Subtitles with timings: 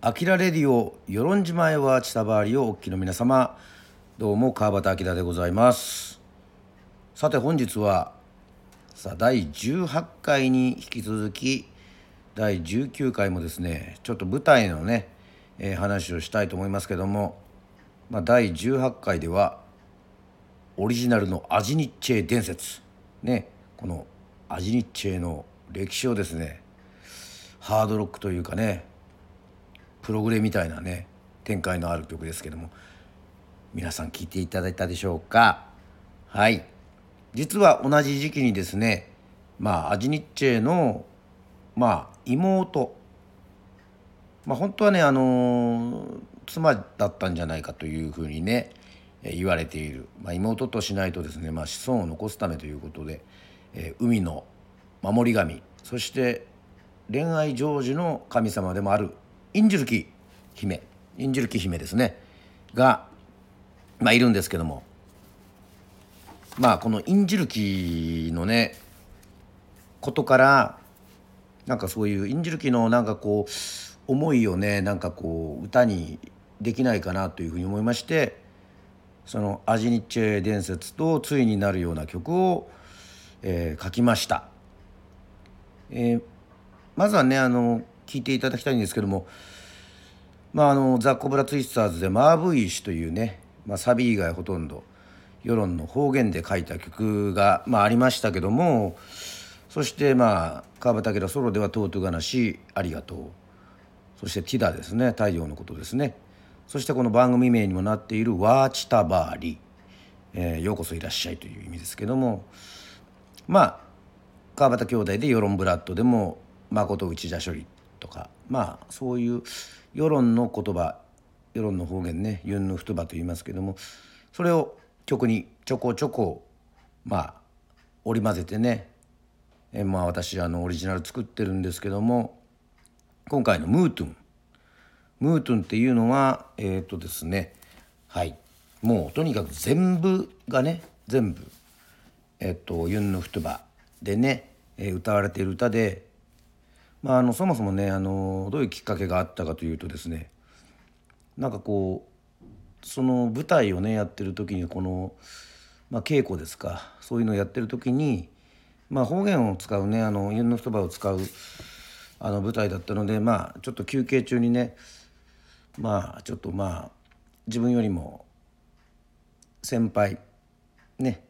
[0.00, 3.58] アキラレディオ与論島へは千葉りをお聞きの皆様
[4.16, 6.20] どうも川端明でございます。
[7.16, 8.12] さて本日は
[8.94, 11.66] さあ第18回に引き続き
[12.36, 15.08] 第19回もですねちょっと舞台のね、
[15.58, 17.36] えー、話をしたいと思いますけども、
[18.08, 19.58] まあ、第18回では
[20.76, 22.82] オリジナルのアジニッチェ伝説。
[23.24, 24.06] ねこの
[24.48, 26.62] アジニッチェの歴史をですね
[27.58, 28.86] ハードロックというかね
[30.08, 31.06] プログレみたいなね
[31.44, 32.70] 展開のある曲ですけども
[33.74, 35.66] 皆さん聴いていただいたでしょうか？
[36.28, 36.64] はい。
[37.34, 39.12] 実は同じ時期にですね
[39.58, 41.04] まあアジニッチェの
[41.76, 42.96] まあ妹。
[44.46, 46.06] まあ本当はねあの
[46.46, 48.70] 妻だったんじゃないかというふうにね
[49.22, 53.20] 言われている、まあ、妹としないとですね、まあ、子孫を残すためということで、
[53.74, 54.44] えー、海の
[55.02, 55.62] 守り神。
[55.82, 56.46] そして
[57.12, 59.10] 恋愛成就の神様でもある
[59.58, 60.06] インジュルキ
[60.54, 60.82] 姫
[61.16, 62.16] インジュルキ姫ですね
[62.74, 63.08] が、
[63.98, 64.84] まあ、いるんですけども
[66.58, 68.76] まあこのインジュルキのね
[70.00, 70.78] ことから
[71.66, 73.52] なんかそういうインジュルキのなんかこう
[74.06, 76.20] 思いをねなんかこう歌に
[76.60, 78.40] できないかなというふうに思いまして
[79.26, 82.70] そのアジニッチェ伝説と対になるような曲を、
[83.42, 84.44] えー、書きました。
[85.90, 86.22] えー、
[86.94, 89.26] まずはねあの聞いていただきたいんですけども、
[90.54, 94.82] まあ、あのザ・コブラツイスターズで「マーブイシ」というね、まあ、サビ以外ほとんど
[95.44, 98.96] 世論の方言で書いた曲が、まあ、ありましたけども
[99.68, 103.18] そしてまあ川端明ソロでは「トートガナシありがとう」
[104.18, 106.16] そして「ティダ」ですね太陽のことですね。
[106.66, 109.58] そしてこの番組名にもなっている「ワーチタバーリ」
[110.34, 112.44] えー、ようこそいらっしゃいという意味ですけども
[113.46, 113.80] まあ
[114.54, 116.38] 川端兄弟で「世論ブラッド」でも
[116.70, 117.66] 「誠内田処理」
[117.98, 119.42] とかまあそういう
[119.94, 120.96] 世論の言葉
[121.54, 123.76] 世論の方言ねユンヌフトバと言いますけども
[124.32, 126.44] それを曲にちょこちょこ
[127.04, 127.34] まあ
[128.04, 128.88] 織り交ぜてね
[129.72, 132.38] えまあ私あのオリジナル作ってるんですけども
[133.28, 134.16] 今回の「ムートゥン」
[135.20, 137.54] ムートゥンっていうのはえっ、ー、とですね
[138.06, 138.36] はい
[138.82, 141.46] もうとにかく全部がね全部
[142.40, 143.62] えっ、ー、とユンヌフトバ
[144.02, 146.04] でね、え、歌われている歌で
[147.02, 150.30] まあ、あのそもそもねあのどういうきっかけがあったかというとですね
[151.36, 155.12] なんかこうその舞台をねやってる時にこの、
[155.90, 158.28] まあ、稽古ですかそういうのをやってる時に、
[158.90, 161.20] まあ、方言を使うねあの家の言葉を使う
[162.20, 164.74] あの舞台だったのでまあちょっと休憩中にね
[165.78, 166.90] まあちょっとまあ
[167.46, 168.24] 自分よりも
[169.62, 170.18] 先輩
[170.98, 171.24] ね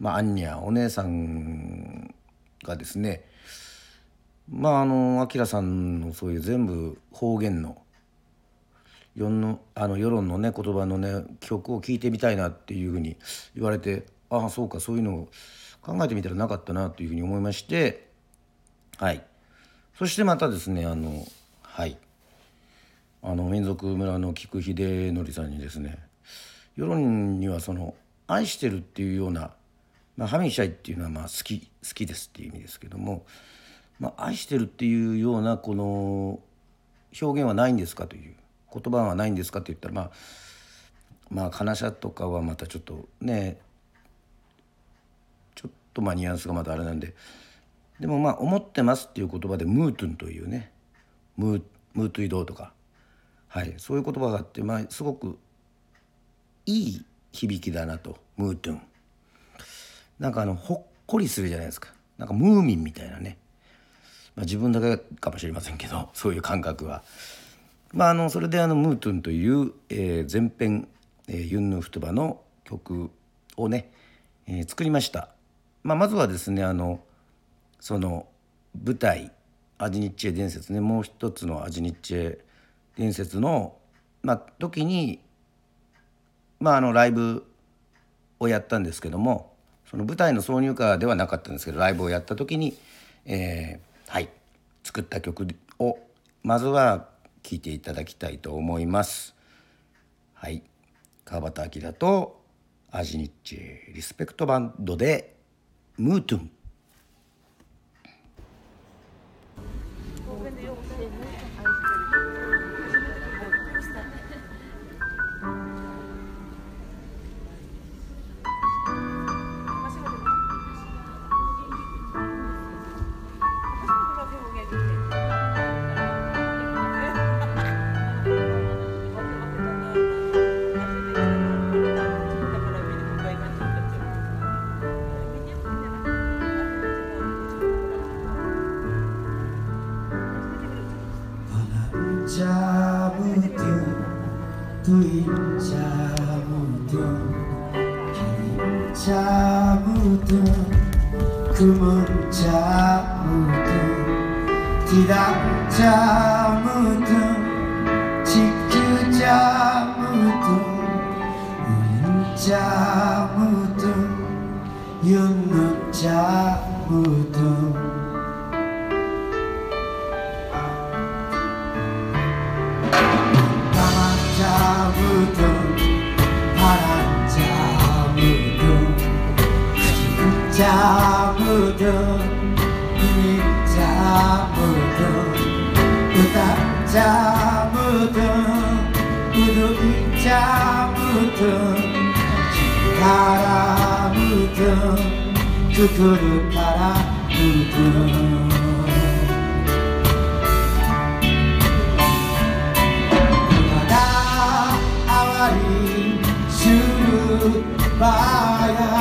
[0.00, 2.12] まあアンニャお姉さん
[2.64, 3.24] がですね
[4.48, 7.78] まああの明さんのそういう全部方言の
[9.16, 13.16] 世のあの世論のね言葉のね曲を聴いてみたいなっていうふうに
[13.54, 15.28] 言われてああそうかそういうのを
[15.82, 18.08] 考えてみたらなかったなというふうに思いまして
[18.98, 19.24] はい。
[19.98, 21.26] そしてまたですねあの
[21.62, 21.96] はい。
[23.22, 25.98] あの民族村の菊秀則さんにですね
[26.76, 27.94] 世論にはその
[28.26, 29.52] 愛してるっていうような、
[30.16, 33.24] まあ、ハミシャイっていうのはまあ好き好きですっていう意味ですけども
[34.00, 36.40] まあ、愛してるっていうようなこの
[37.20, 38.06] 表現はないんですか？
[38.06, 38.34] という
[38.72, 39.60] 言葉はないんですか？
[39.60, 40.10] って言ったらまあ
[41.30, 43.58] まあ悲しさとかはまたちょっとね
[45.54, 47.14] ちょっとまあニュアンスがまたあれなんで。
[48.00, 50.72] でもまあ思ってますっていう言葉でムートゥンというね
[51.36, 51.62] ムー
[51.94, 52.72] ムートゥイドーとか
[53.46, 55.38] はいそういう言葉があってまあすごく
[56.66, 58.82] いい響きだなとムートゥン。
[60.18, 61.90] なんかあのほっこりするじゃないですか。
[62.18, 63.38] なんかムーミンみたいなね。
[64.36, 67.02] まあ、自分だけかもしれませんけど そういう感覚は。
[67.92, 70.88] まあ、あのそれであの「ムートゥン」という、えー、前編、
[71.28, 73.10] えー、ユンヌフトバの曲
[73.56, 73.92] をね、
[74.46, 75.28] えー、作りました。
[75.84, 77.00] まあ、まずはですねあの
[77.78, 78.26] その
[78.84, 79.30] 舞台
[79.78, 82.38] 「アジニッチェ伝説ね」もう一つの「アジニッチェ
[82.96, 83.76] 伝説の」
[84.24, 85.20] まあ、時に、
[86.58, 87.44] まあ、あのライブ
[88.40, 89.52] をやったんですけども
[89.90, 92.74] その舞台の挿入歌ではなかったんですけどライブをやった時に、
[93.26, 94.28] えー、はい。
[94.82, 95.46] 作った曲
[95.78, 95.98] を
[96.42, 97.08] まずは
[97.42, 99.34] 聴いていただきたいと思います。
[100.34, 100.62] はい。
[101.24, 102.42] 川端明と
[102.90, 103.58] アジニッチ
[103.92, 105.34] リスペクトバンドで
[105.96, 106.50] 「ムートゥン」
[162.43, 163.81] uin cabut
[165.03, 167.35] yunun cabut
[173.71, 173.97] 까만
[174.37, 175.39] 자무도
[176.57, 178.63] 파란 자무도
[179.75, 181.83] 진 자무도
[182.97, 183.39] 이
[183.75, 184.99] 자무도
[186.15, 186.37] 우다
[186.85, 188.19] 자무도
[189.31, 191.82] 우두이 자무도
[193.04, 194.56] からむく
[195.74, 196.96] くくるから
[197.28, 197.36] む
[197.70, 197.76] く
[205.06, 205.12] 淡
[205.52, 206.72] いシュ
[207.40, 208.93] ルバーや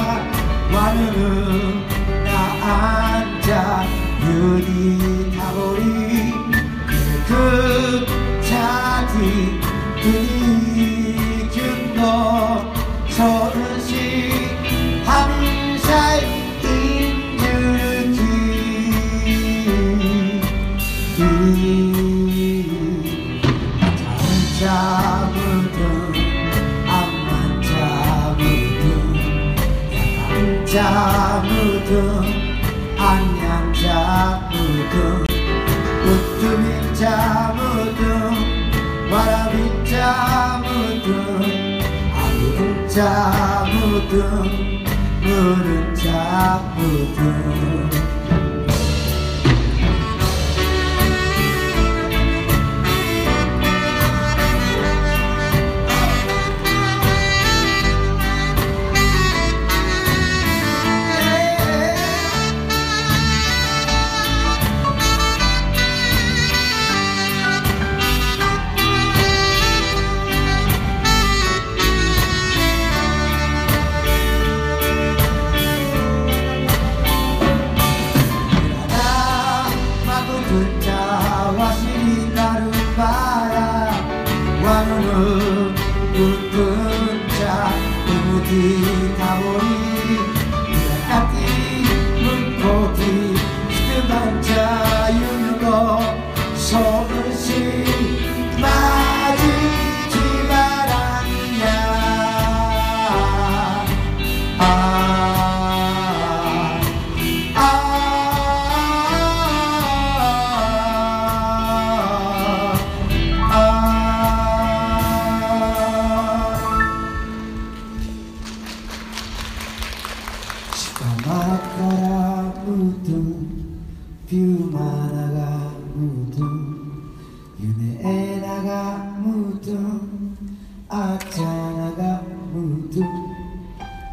[130.95, 132.21] 아차나가
[132.51, 132.99] 무드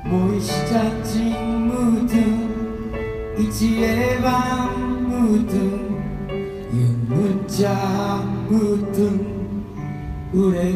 [0.07, 2.17] 모이시자 진 무드
[3.39, 5.57] 이치에밤 무드
[6.73, 8.97] 윤문자 무드
[10.33, 10.73] 우레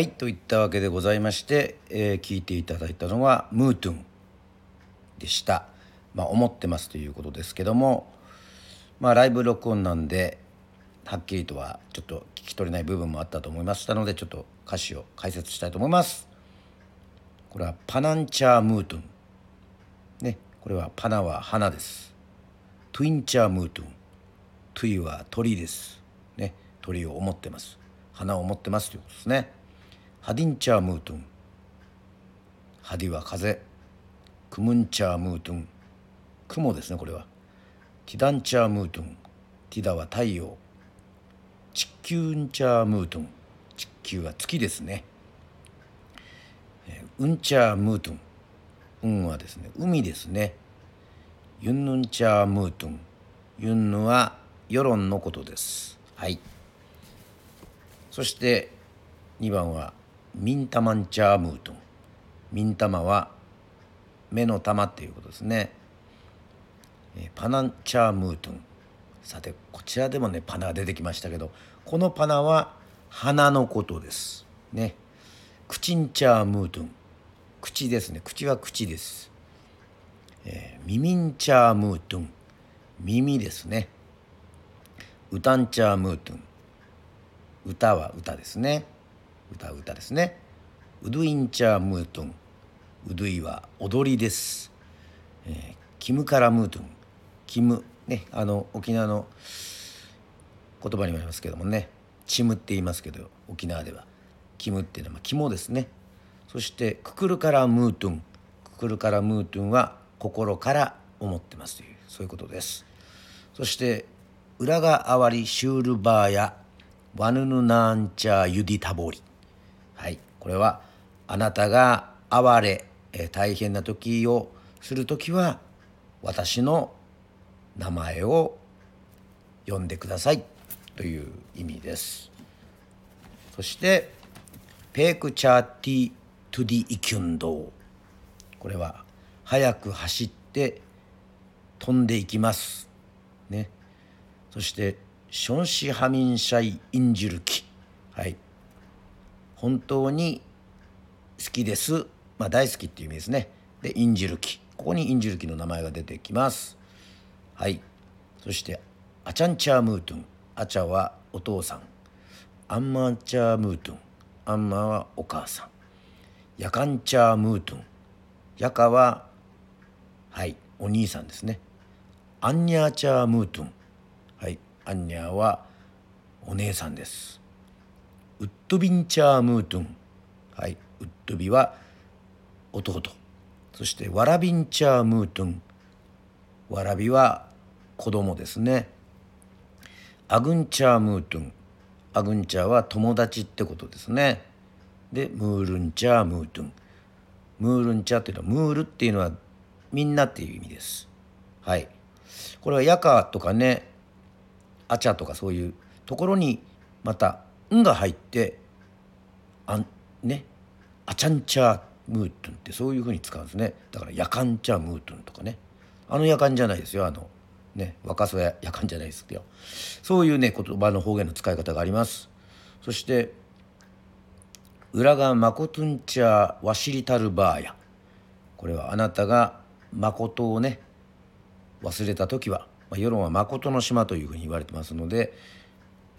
[0.00, 4.06] はいといったわけでございまして、えー聞いていただいたのは「ムートゥン」
[5.20, 5.66] でした。
[6.14, 8.10] まあ思ってますということですけども
[8.98, 10.38] まあライブ録音なんで
[11.04, 16.26] はっきりとはちょっと聞き取れない部分もあったと思いましたのでちょっと歌詞を解説したいと思います。
[17.50, 19.04] これは「パナンチャームートゥン」
[20.24, 22.14] ねこれは「パナ」は花です。
[22.92, 23.88] トゥインチャームートゥン
[24.72, 26.02] トゥイは鳥です。
[26.38, 27.78] ね鳥を思ってます。
[28.14, 29.59] 花を持ってますということですね。
[30.22, 31.24] ハディンチャームートン
[32.82, 33.62] ハディは風
[34.50, 35.66] クムンチャームートン
[36.46, 37.24] 雲ですねこれは。
[38.04, 39.16] ティダンチャームートン
[39.70, 40.58] ティダは太陽
[41.72, 43.28] 地球ンチャームートン
[43.76, 45.04] 地球は月ですね。
[47.18, 48.20] うんちゃームートン
[49.02, 50.54] うんはですね海ですね。
[51.62, 53.00] ユンヌンチャームートン
[53.58, 54.36] ユンヌは
[54.68, 55.98] 世論のことです。
[56.14, 56.38] はい。
[58.10, 58.70] そして
[59.40, 59.94] 2番は
[60.34, 61.76] ミンタマンチャームートン。
[62.52, 63.30] ミンタマは
[64.30, 65.72] 目の玉っていうことですね。
[67.34, 68.64] パナンチャームートン。
[69.22, 71.50] さてこちらでもねパナが出てきましたけど
[71.84, 72.72] このパナは
[73.08, 74.46] 鼻のことです。
[74.72, 74.94] ね。
[75.68, 76.90] 口んチャームートン。
[77.60, 78.20] 口ですね。
[78.24, 79.30] 口は口です、
[80.46, 82.30] えー、耳んチャームートン。
[83.00, 83.88] 耳ですね。
[85.30, 86.42] ウタンチャームートン。
[87.66, 88.84] 歌は歌ですね。
[89.52, 90.38] 歌歌ですね。
[91.02, 92.34] ウドゥインチャームートン。
[93.08, 94.70] ウドゥイは踊りです、
[95.46, 96.88] えー、キムカラムートン。
[97.46, 99.26] キムねあの沖縄の
[100.82, 101.88] 言葉にもありますけどもね。
[102.26, 104.04] チムって言いますけど沖縄では。
[104.58, 105.88] キムっていうのは肝ですね。
[106.46, 108.22] そしてククルカラムートン。
[108.64, 112.84] ククルカラムートンは心から思ってますというそういうことです。
[113.54, 114.04] そして
[114.58, 116.56] 裏があわりシュールバーや
[117.16, 119.20] ワヌヌナンチャユディタボリ。
[120.00, 120.18] はい。
[120.38, 120.80] これは
[121.26, 125.60] あなたが哀れ、え大変な時をする時は
[126.22, 126.94] 私の
[127.76, 128.56] 名前を
[129.66, 130.42] 呼んでください。
[130.96, 132.30] という意味です。
[133.54, 134.10] そして
[134.94, 136.12] ペークチャーティ
[136.50, 137.70] トゥディイキュンド
[138.58, 139.04] これは
[139.44, 140.80] 速く走って
[141.78, 142.88] 飛んでいきます。
[143.50, 143.68] ね。
[144.50, 144.96] そして
[145.30, 147.66] ションシハミンシャイインジルキ。
[148.12, 148.34] はい。
[149.60, 150.40] 本当に
[151.38, 152.06] 好きです、
[152.38, 153.50] まあ、大好きっていう意味ですね。
[153.82, 154.58] でインジルキ。
[154.78, 156.78] ここにインジルキの名前が出てきます。
[157.52, 157.82] はい。
[158.42, 158.80] そして
[159.22, 160.24] アチャンチャームートゥン。
[160.54, 161.82] アチャはお父さん。
[162.68, 163.98] アンマーチャームートゥン。
[164.46, 165.68] アンマーはお母さん。
[166.56, 167.84] ヤカンチャームートゥン。
[168.56, 169.26] ヤカは
[170.30, 171.60] はいお兄さんですね。
[172.40, 173.72] アンニャーチャームートゥン。
[174.38, 174.58] はい。
[174.86, 175.66] アンニャーは
[176.46, 177.39] お姉さんです。
[178.70, 179.96] ドビンチャームートゥン。
[180.54, 180.76] はい。
[181.00, 181.74] ウッドビは
[182.72, 183.02] 弟
[183.72, 185.62] そしてワラビンチャームートゥン。
[186.68, 187.48] ワラビは
[187.96, 188.88] 子供ですね。
[190.28, 191.52] アグンチャームートゥン。
[192.12, 194.40] アグンチャーは友達ってことですね。
[195.12, 196.72] でムールンチャームートゥン。
[197.58, 199.32] ムールンチャーっていうのはムールっていうのは
[199.90, 201.08] みんなっていう意味です。
[201.62, 201.88] はい。
[202.60, 203.90] これはヤカとかね
[204.86, 205.74] アチャとかそういう
[206.06, 206.62] ところに
[207.02, 207.40] また
[207.74, 208.59] んが入って
[209.70, 209.86] あん
[210.24, 210.44] ね
[211.06, 213.74] あちゃんちゃムートンってそういうふうに使うんですね。
[213.92, 215.58] だからやかんちゃムートンとかね。
[216.08, 217.06] あのやかんじゃないですよ。
[217.06, 217.28] あの
[217.76, 219.44] ね若そややかんじゃないですけど
[220.02, 222.28] そういうね言葉の方言の使い方があります。
[222.82, 223.32] そして
[224.92, 227.76] 裏がまことんちゃわしりたるばあや。
[228.56, 229.60] これはあなたが
[229.92, 230.80] 誠をね
[231.82, 235.32] 忘れた時は、まあ、世論は誠の島というふうに言われてますので、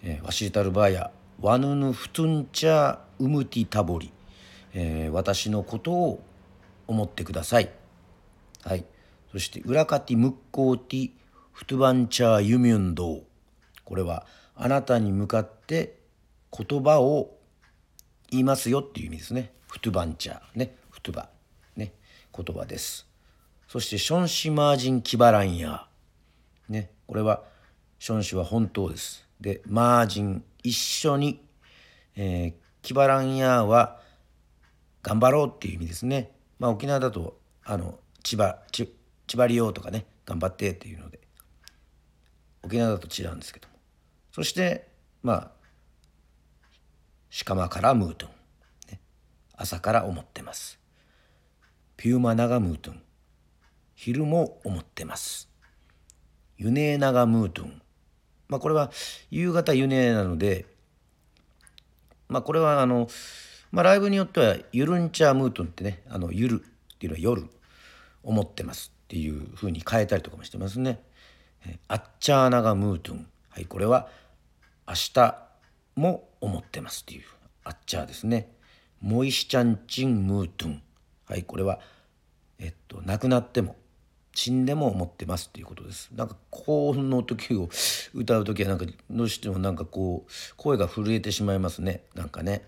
[0.02, 1.10] えー、わしりたるばあや
[1.40, 4.12] ワヌヌフトゥンチャウムティタボリ、
[4.74, 6.22] えー、私のことを
[6.86, 7.70] 思ってください。
[8.64, 8.84] はい。
[9.30, 11.10] そして、ウラカティムッコーティ
[11.52, 13.22] フトゥバンチャーユミュンド
[13.84, 15.98] これは、あなたに向かって
[16.56, 17.36] 言葉を
[18.30, 19.52] 言いますよっていう意味ですね。
[19.68, 20.40] フトゥバンチャー。
[20.54, 20.76] ね。
[20.90, 21.28] フトゥバ。
[21.76, 21.92] ね。
[22.34, 23.06] 言葉です。
[23.68, 26.72] そして、ションシマージンキバランヤー。
[26.72, 26.90] ね。
[27.06, 27.42] これは、
[27.98, 29.26] ションシは本当です。
[29.42, 31.44] で、マージン一緒に、
[32.14, 34.00] えー、キバランヤーは
[35.02, 36.30] 頑張ろうっていう意味ですね。
[36.58, 38.88] まあ沖縄だとあの千葉千
[39.34, 41.20] 葉利用とかね頑張ってっていうので
[42.62, 43.74] 沖縄だと違うんですけども。
[44.30, 44.88] そして
[45.22, 45.50] まあ
[47.44, 48.30] 鹿間からムートン、
[48.92, 49.00] ね、
[49.56, 50.78] 朝から思ってます。
[51.96, 53.02] ピューマナガムートン。
[53.94, 55.48] 昼も思ってます。
[56.56, 57.82] ユネーナガムートン。
[58.52, 58.90] まあ、これは
[59.30, 60.66] 夕方湯寝なので、
[62.28, 63.08] まあ、これはあの、
[63.70, 66.60] まあ、ライブによっては「ゆるんちゃムートン」ってね「あのゆる」
[66.94, 67.48] っていうのは夜
[68.22, 71.02] 思ってますっていうふうに変えたりとかもしてますね。
[71.88, 74.10] あっちゃーながムートンはいこれは
[74.86, 75.38] 明日
[75.94, 77.22] も思ってますっていう
[77.64, 78.52] あっちゃーですね。
[79.00, 80.82] モイシチャンチンムートン
[81.24, 81.80] はいこれは
[82.58, 83.76] えっと亡くなっても
[84.34, 86.10] 死んでも思ってますっていうことです。
[86.14, 87.68] なんか高音の時を
[88.14, 92.66] 歌う時はなんかどうしてもなんかこう声が震えてしまいますねなんかね。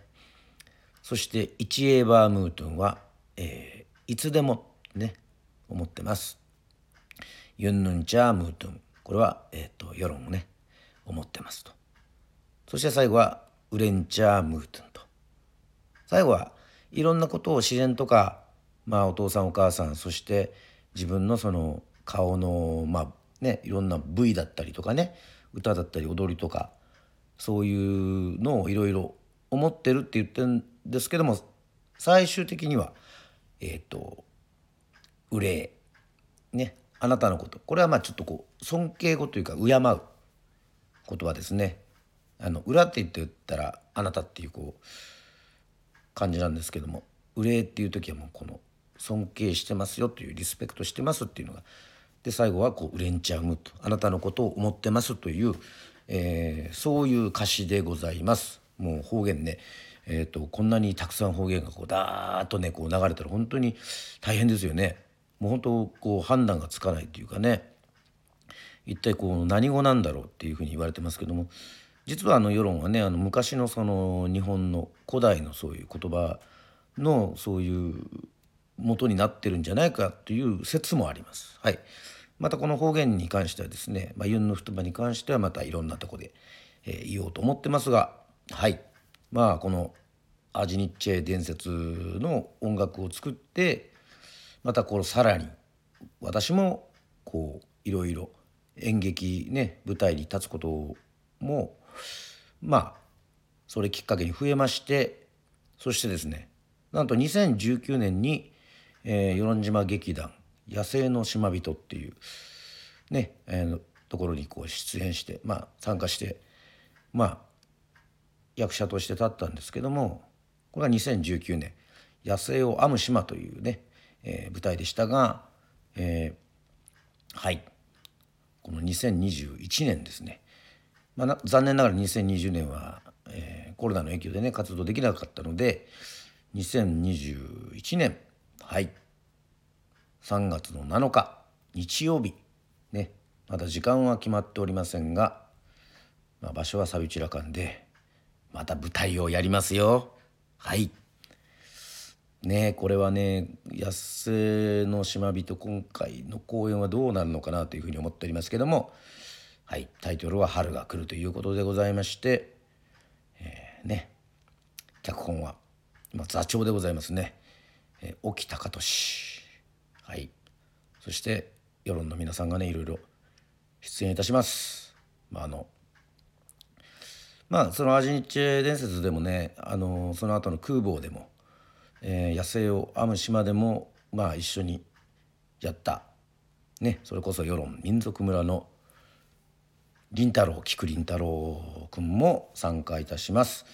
[1.02, 2.98] そして一エーバームートンは、
[3.36, 5.14] えー、いつでもね
[5.68, 6.38] 思ってます。
[7.56, 10.46] ユンヌンチャームートンこれは、えーと、世論をね
[11.06, 11.70] 思ってますと
[12.68, 15.02] そして最後はウレンチャームートンと
[16.06, 16.52] 最後は
[16.90, 18.40] いろんなことを自然とか、
[18.86, 20.52] まあ、お父さんお母さんそして
[20.94, 23.08] 自分のその顔のまあ
[23.40, 25.14] ねいろんな部位だったりとかね
[25.52, 26.70] 歌だったり踊りとか
[27.38, 29.14] そういうのをいろいろ
[29.50, 31.38] 思ってるって言ってるんですけども
[31.98, 32.92] 最終的には
[33.60, 34.24] えっ、ー、と
[35.30, 35.70] 憂
[36.52, 41.78] いねあなたのことこれはまあちょっとこう尊敬語というか敬う言葉ですね。
[42.40, 44.84] あの裏って言って言ったらあなたっていうこう
[46.14, 47.04] 感じなんですけども
[47.36, 48.60] 憂いっていう時はもうこの
[48.96, 51.62] 尊敬してますよというリスペクトしてますっていうのが
[52.22, 55.54] で最後はこう「ウレンチャーム」と「あなたのことを思ってます」という、
[56.08, 58.60] えー、そういう歌詞でございます。
[58.78, 59.58] もう方言ね
[60.06, 63.74] えーと、こんなにたくさん方言がこうダーッとねこう流れたら本当に
[64.20, 64.98] 大変ですよね。
[65.40, 67.72] もう本当こう判断がつかないっていうかね
[68.86, 71.48] 一体こう何語なんだろうっていうふうに言われてますけども
[72.06, 76.38] 実はあの世論はねあの昔のその日本の古代のそういう言葉
[76.98, 77.94] のそういう
[78.78, 81.58] 元になってるんじゃないかという説もあります。
[81.62, 81.78] はい、
[82.38, 86.32] またこの方言に関してはですね、まあ、ユンの太葉に関してはまたいろんなとこで、
[86.86, 88.12] えー、言おうと思ってますが
[88.50, 88.80] はい
[89.32, 89.94] まあこの
[90.52, 93.92] アジニッチェ伝説の音楽を作って
[94.62, 95.48] またこのさらに
[96.20, 96.88] 私も
[97.24, 98.30] こういろいろ
[98.76, 100.94] 演劇ね舞台に立つこと
[101.40, 101.76] も
[102.60, 102.94] まあ
[103.66, 105.26] それきっかけに増えまして
[105.78, 106.48] そしてですね
[106.94, 108.52] なんと2019年に、
[109.04, 110.32] えー、与論島劇団
[110.68, 112.14] 「野生の島人」っていう
[113.10, 116.40] ね、えー、ところにこう出演してまあ参加して
[117.12, 117.38] まあ
[118.56, 120.22] 役者として立ったんですけども
[120.72, 121.72] これが2019年
[122.24, 123.84] 「野生を編む島」というね、
[124.22, 125.44] えー、舞台でしたが、
[125.96, 127.64] えー、はい。
[128.64, 130.40] この2021年ですね、
[131.16, 135.86] まあ、残念ながら2020年は、えー、コロナの影響でね活動できなかったので
[136.54, 138.16] 2021年
[138.66, 138.90] はい。
[140.22, 141.38] 3月の7日
[141.74, 142.34] 日曜日。
[142.92, 143.12] ね。
[143.46, 145.42] まだ時間は決まっておりませんが、
[146.40, 147.86] まあ、場所はサビチラ館で
[148.54, 150.12] また舞台をやりますよ。
[150.56, 150.90] はい。
[152.42, 153.96] ねこれはね安
[154.84, 158.92] 瀬の島人今回の公演はどうなるのかなというふうに思っておりますけども
[159.66, 159.88] はい。
[160.00, 162.54] タイトルは「春が来る」ということでございまして、
[163.40, 164.10] えー、ね。
[165.02, 165.54] 脚本は
[166.14, 167.34] 今座長でございますね、
[168.04, 169.40] えー、沖高俊
[170.02, 170.28] はい
[171.00, 171.52] そして
[171.84, 172.98] 世論の皆さんがねいろいろ
[173.80, 174.94] 出演いたします。
[175.30, 175.66] まああの
[177.48, 181.28] まあそのアジニッチェ伝説でもねあのその後の空母でも、
[182.02, 184.82] えー、野生を編む島でもまあ一緒に
[185.60, 186.02] やった
[186.80, 188.66] ねそれこそ世論民族村の
[190.12, 193.64] 凛太郎菊凛太郎君も参加いたします。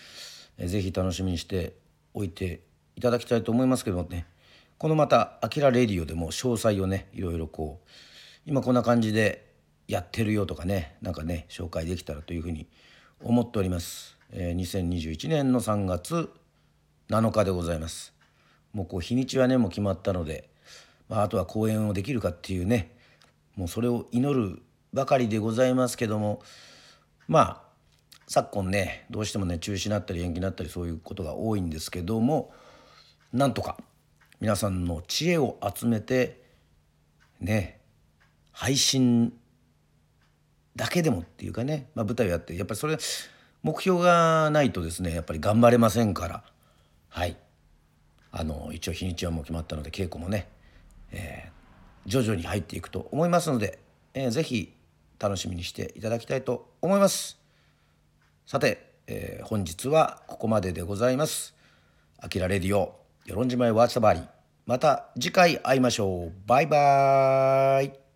[0.57, 1.75] え、ぜひ楽しみにして
[2.15, 4.27] おいていただきたいと思いますけどもね。
[4.79, 7.89] このまた「あきらレディオ」でも詳細をねいろいろこう
[8.47, 9.53] 今こんな感じで
[9.89, 12.67] やってるよとかねなんかね紹介できたらというふうに
[13.23, 16.31] 思っております、えー、2021年の3月
[17.11, 18.15] 7日でございます。
[18.73, 20.49] もうこう日にちはねもう決まったので、
[21.09, 22.97] まあ、あとは公演をできるかっていうね
[23.57, 26.41] もうそれを祈るばかりでございますけども
[27.29, 27.63] まあ
[28.27, 32.53] 昨今ねどうしてもね中止になったり延期になったりそういうことが多いんですけども
[33.33, 33.77] なんとか
[34.41, 36.43] 皆さんの知恵を集めて
[37.41, 37.81] ね
[38.53, 39.33] 配信
[40.77, 42.97] だけでもっていうかね、まあ、舞台をやってやっぱりそれ
[43.63, 46.45] 目標がないとですねやっぱり頑張れませんから
[47.11, 47.37] はい。
[48.33, 50.49] あの一応日にちはもう決まったので稽古もね、
[51.11, 53.81] えー、徐々に入っていくと思いますので、
[54.15, 54.73] えー、ぜひ
[55.19, 57.39] 楽しみにしていただきたいと思います。
[58.47, 61.55] さて、えー、本日はここまででございます。
[62.19, 63.00] あきらレディオ。
[63.31, 64.23] 与論島へワーツバーリ
[64.67, 66.33] また次回会いましょう。
[66.47, 68.10] バイバーイ。